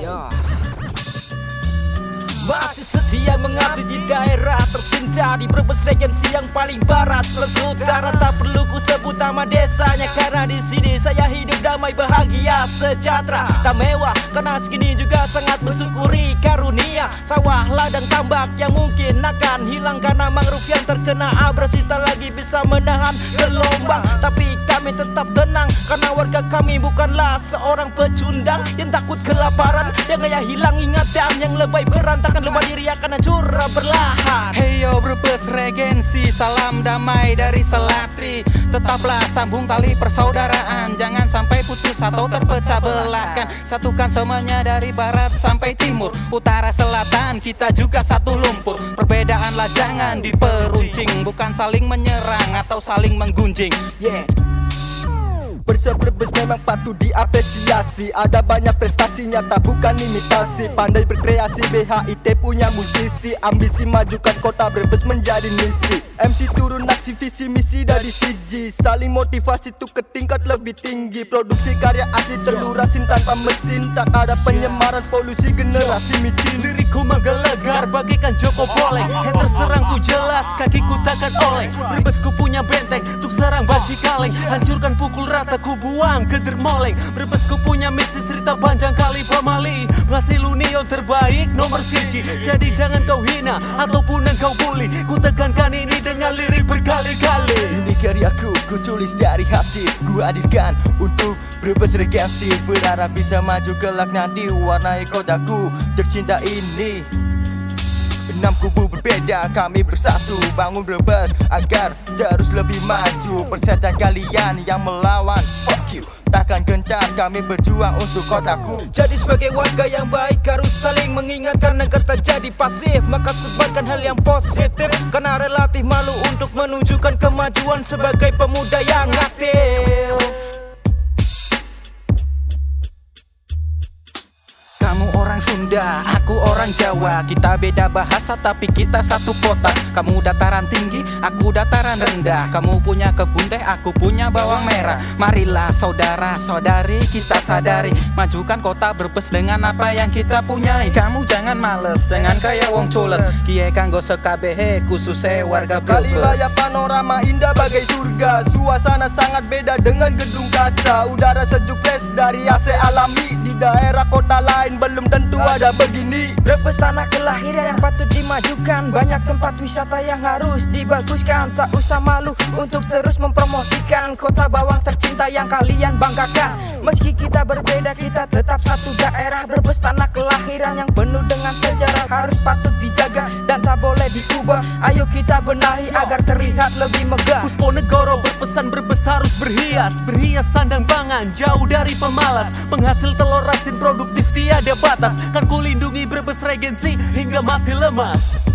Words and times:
Yeah. 0.00 0.30
Dia 3.10 3.34
mengabdi 3.34 3.82
di 3.90 3.98
daerah 4.06 4.62
tercinta 4.70 5.34
Di 5.34 5.50
Brebes 5.50 5.82
Regensi 5.82 6.30
yang 6.30 6.46
paling 6.54 6.78
barat 6.86 7.26
utara 7.66 8.14
tak 8.14 8.38
perlu 8.38 8.62
ku 8.70 8.78
sebut 8.86 9.18
nama 9.18 9.42
desanya 9.42 10.06
Karena 10.14 10.46
di 10.46 10.62
sini 10.62 10.94
saya 10.94 11.26
hidup 11.26 11.60
damai 11.60 11.92
bahagia 11.94 12.66
sejahtera. 12.66 13.46
Tak 13.62 13.76
mewah 13.76 14.12
karena 14.32 14.56
segini 14.60 14.96
juga 14.96 15.22
sangat 15.28 15.60
bersyukuri 15.60 16.34
karunia. 16.40 17.08
Sawah 17.24 17.68
ladang 17.68 18.04
tambak 18.08 18.52
yang 18.56 18.72
mungkin 18.72 19.20
akan 19.20 19.68
hilang 19.68 19.98
Karena 20.00 20.32
mangrove 20.32 20.66
yang 20.68 20.84
terkena 20.84 21.30
abrasi. 21.46 21.82
Tak 21.86 22.06
lagi 22.06 22.30
bisa 22.30 22.62
menahan 22.66 23.12
gelombang 23.36 24.02
Tapi 24.22 24.56
kami 24.66 24.92
tetap 24.96 25.28
tenang. 25.36 25.68
Karena 25.88 26.08
warga 26.14 26.40
kami 26.48 26.76
bukanlah 26.80 27.36
seorang 27.38 27.92
pecundang 27.92 28.60
Yang 28.80 29.00
takut 29.00 29.18
kelaparan. 29.22 29.92
Yang 30.08 30.20
gaya 30.26 30.40
hilang 30.42 30.76
ingatan 30.80 31.30
Yang 31.38 31.52
lebay 31.64 31.84
berantakan. 31.88 32.42
Lebay 32.44 32.64
diri 32.72 32.84
hancur 33.08 33.48
berlahan. 33.48 34.52
Hey 34.52 34.84
yo 34.84 35.00
Brebes 35.00 35.48
Regensi 35.48 36.28
Salam 36.28 36.84
damai 36.84 37.32
dari 37.32 37.64
Selatri. 37.64 38.44
Tetaplah 38.70 39.24
sambung 39.32 39.66
tali 39.66 39.98
persaudaraan 39.98 40.94
Jangan 40.94 41.26
sampai 41.26 41.58
putus 41.64 41.96
atau 41.98 42.28
terpecah 42.28 42.78
belahkan. 42.78 43.48
Satukan 43.64 44.12
semuanya 44.12 44.60
dari 44.60 44.92
barat 44.92 45.32
sampai 45.32 45.74
timur 45.74 46.12
Utara 46.28 46.70
selatan 46.70 47.40
kita 47.40 47.72
juga 47.72 48.04
satu 48.04 48.36
lumpur. 48.36 48.76
Perbedaanlah 49.00 49.70
jangan 49.72 50.20
diperuncing 50.20 51.24
Bukan 51.24 51.56
saling 51.56 51.88
menyerang 51.88 52.52
atau 52.60 52.78
saling 52.78 53.16
menggunjing. 53.16 53.72
Yeah 53.96 54.49
Bersebrebes 55.70 56.34
memang 56.34 56.58
patut 56.66 56.98
diapresiasi. 56.98 58.10
Ada 58.10 58.42
banyak 58.42 58.74
prestasinya 58.74 59.38
tak 59.46 59.62
bukan 59.62 59.94
imitasi. 59.94 60.66
Pandai 60.74 61.06
berkreasi 61.06 61.62
BHIT 61.70 62.26
punya 62.42 62.66
musisi. 62.74 63.38
Ambisi 63.38 63.86
majukan 63.86 64.34
kota 64.42 64.66
Brebes 64.66 65.06
menjadi 65.06 65.46
misi. 65.62 66.02
MC 66.18 66.50
turun 66.58 66.90
aksi 66.90 67.14
visi 67.14 67.46
misi 67.46 67.86
dari 67.86 68.10
CG 68.10 68.74
Saling 68.82 69.14
motivasi 69.14 69.70
tuh 69.78 69.86
ke 69.94 70.02
tingkat 70.10 70.42
lebih 70.50 70.74
tinggi. 70.74 71.22
Produksi 71.22 71.78
karya 71.78 72.02
asli 72.18 72.34
telurasin 72.42 73.06
tanpa 73.06 73.38
mesin. 73.46 73.86
Tak 73.94 74.10
ada 74.10 74.34
penyemaran 74.42 75.06
polusi 75.06 75.54
generasi 75.54 76.18
micin. 76.18 76.66
Lirikku 76.66 77.06
menggelegar 77.06 77.49
bagaikan 78.10 78.34
Joko 78.34 78.66
Boleng 78.74 79.06
Hater 79.06 79.46
serangku 79.46 79.96
jelas 80.02 80.46
kakiku 80.58 80.98
takkan 81.06 81.30
oleng 81.46 81.70
Berbesku 81.94 82.34
punya 82.34 82.66
benteng 82.66 83.06
Tuk 83.22 83.30
serang 83.30 83.62
baji 83.62 83.94
kaleng. 84.02 84.34
Hancurkan 84.34 84.98
pukul 84.98 85.30
rata 85.30 85.54
ku 85.62 85.78
buang 85.78 86.26
ke 86.26 86.42
dermoleng 86.42 86.98
Berbesku 87.14 87.54
punya 87.62 87.94
misi 87.94 88.18
cerita 88.26 88.58
panjang 88.58 88.94
kali 88.98 89.22
pamali 89.30 89.86
Ngasih 90.10 90.42
lu 90.42 90.58
neon 90.58 90.90
terbaik 90.90 91.54
nomor 91.54 91.78
siji. 91.78 92.18
Jadi 92.42 92.74
jangan 92.74 93.06
kau 93.06 93.22
hina 93.22 93.62
ataupun 93.78 94.26
engkau 94.26 94.50
bully. 94.58 94.90
Ku 95.06 95.14
tekankan 95.22 95.70
ini 95.70 96.02
dengan 96.02 96.34
lirik 96.34 96.66
berkali-kali. 96.66 97.78
Ini 97.78 97.94
karyaku, 97.94 98.50
ku 98.66 98.82
tulis 98.82 99.14
dari 99.14 99.46
hati. 99.46 99.86
Ku 100.02 100.18
hadirkan 100.18 100.74
untuk 100.98 101.38
Brebes 101.62 101.94
Regensi 101.94 102.50
Berharap 102.66 103.14
bisa 103.14 103.38
maju 103.38 103.70
kelak 103.78 104.10
nanti. 104.10 104.50
Warnai 104.50 105.06
kotaku 105.06 105.70
tercinta 105.94 106.42
ini 106.42 107.19
Enam 108.40 108.56
kubu 108.56 108.88
berbeda 108.88 109.52
kami 109.52 109.84
bersatu. 109.84 110.32
Bangun 110.56 110.80
Brebes 110.80 111.28
agar 111.52 111.92
terus 112.08 112.48
lebih 112.56 112.80
maju. 112.88 113.44
Persetan 113.52 113.92
kalian 114.00 114.64
yang 114.64 114.80
melawan. 114.80 115.36
Fuck 115.68 115.92
you. 115.92 116.00
Takkan 116.32 116.64
gentar 116.64 117.04
kami 117.20 117.44
berjuang 117.44 117.92
untuk 118.00 118.24
kotaku. 118.32 118.80
Jadi 118.96 119.20
sebagai 119.20 119.52
warga 119.52 119.84
yang 119.84 120.08
baik 120.08 120.40
harus 120.48 120.72
saling 120.72 121.12
mengingatkan 121.12 121.84
agar 121.84 122.00
tak 122.00 122.24
jadi 122.24 122.48
pasif. 122.56 123.04
Maka 123.12 123.28
sebarkan 123.28 123.84
hal 123.84 124.00
yang 124.00 124.16
positif. 124.16 124.88
Karena 125.12 125.36
relatif 125.36 125.84
malu 125.84 126.16
untuk 126.32 126.48
menunjukkan 126.56 127.20
kemajuan 127.20 127.84
sebagai 127.84 128.32
pemuda 128.40 128.80
yang 128.88 129.12
aktif 129.20 130.29
orang 135.40 135.48
Sunda, 135.48 136.04
aku 136.04 136.36
orang 136.36 136.70
Jawa. 136.76 137.24
Kita 137.24 137.56
beda 137.56 137.88
bahasa 137.88 138.36
tapi 138.36 138.68
kita 138.68 139.00
satu 139.00 139.32
kota. 139.40 139.72
Kamu 139.96 140.20
dataran 140.20 140.68
tinggi, 140.68 141.00
aku 141.24 141.52
dataran 141.52 141.96
rendah. 141.96 142.52
Kamu 142.52 142.84
punya 142.84 143.12
kebun 143.16 143.48
teh, 143.48 143.60
aku 143.60 143.92
punya 143.96 144.28
bawang 144.28 144.60
merah. 144.68 145.00
Marilah 145.16 145.72
saudara, 145.72 146.36
saudari 146.36 147.00
kita 147.00 147.40
sadari. 147.40 147.92
Majukan 148.12 148.60
kota 148.60 148.92
Brebes 148.92 149.32
dengan 149.32 149.64
apa 149.64 149.96
yang 149.96 150.12
kita 150.12 150.44
punyai. 150.44 150.92
Kamu 150.92 151.24
jangan 151.24 151.56
males, 151.56 152.04
jangan 152.04 152.36
kayak 152.36 152.68
wong 152.68 152.92
cules. 152.92 153.24
Kie 153.48 153.72
kanggo 153.72 154.04
sekabehe, 154.04 154.84
khususnya 154.84 155.46
warga 155.48 155.80
Brebes. 155.80 156.12
Kalibaya 156.12 156.48
panorama 156.52 157.24
indah 157.24 157.56
bagai 157.56 157.88
surga. 157.88 158.44
Suasana 158.52 159.08
sangat 159.08 159.48
beda 159.48 159.80
dengan 159.80 160.12
gedung 160.12 160.48
kaca. 160.52 161.08
Udara 161.08 161.48
sejuk 161.48 161.80
fresh 161.80 162.12
dari 162.12 162.44
AC 162.44 162.68
alami 162.76 163.39
daerah 163.60 164.08
kota 164.08 164.40
lain 164.40 164.80
belum 164.80 165.06
tentu 165.12 165.36
ada 165.36 165.68
begini. 165.76 166.32
Brebes 166.40 166.80
tanah 166.80 167.04
kelahiran 167.12 167.76
yang 167.76 167.78
patut 167.78 168.08
dimajukan. 168.08 168.88
Banyak 168.88 169.20
tempat 169.28 169.54
wisata 169.60 170.00
yang 170.00 170.24
harus 170.24 170.64
dibaguskan. 170.72 171.52
Tak 171.52 171.68
usah 171.76 172.00
malu 172.00 172.32
untuk 172.56 172.80
terus 172.88 173.20
mempromosikan 173.20 174.16
Kota 174.16 174.48
bawang 174.48 174.80
tercinta 174.80 175.28
yang 175.28 175.44
kalian 175.46 176.00
banggakan. 176.00 176.56
Meski 176.80 177.12
kita 177.12 177.44
berbeda 177.44 177.92
kita 177.92 178.24
tetap 178.32 178.64
satu 178.64 178.96
daerah. 178.96 179.44
Brebes 179.44 179.76
tanah 179.78 180.08
kelahiran 180.08 180.80
yang 180.80 180.90
penuh 180.96 181.20
dengan 181.28 181.52
sejarah. 181.52 182.08
Harus 182.08 182.40
patut 182.40 182.72
dijaga 182.80 183.28
dan 183.44 183.60
tak 183.60 183.76
boleh 183.84 184.08
diubah. 184.08 184.64
Ayo 184.88 185.04
kita 185.12 185.44
benahi 185.44 185.92
agar 185.92 186.24
terlihat 186.24 186.72
lebih 186.80 187.12
megah. 187.12 187.44
Pusponegoro 187.44 188.24
berpesan 188.24 188.72
berbes 188.72 188.99
berhias 189.50 189.94
Berhias 190.06 190.46
sandang 190.54 190.86
pangan 190.86 191.26
jauh 191.34 191.66
dari 191.66 191.90
pemalas. 191.98 192.54
Penghasil 192.70 193.18
telur 193.18 193.42
asin 193.50 193.74
produktif 193.82 194.30
tiada 194.30 194.78
batas. 194.78 195.18
Kan 195.34 195.50
ku 195.50 195.58
lindungi 195.58 196.06
berbes 196.06 196.38
regensi 196.46 196.94
hingga 197.18 197.42
mati 197.42 197.74
lemas 197.74 198.49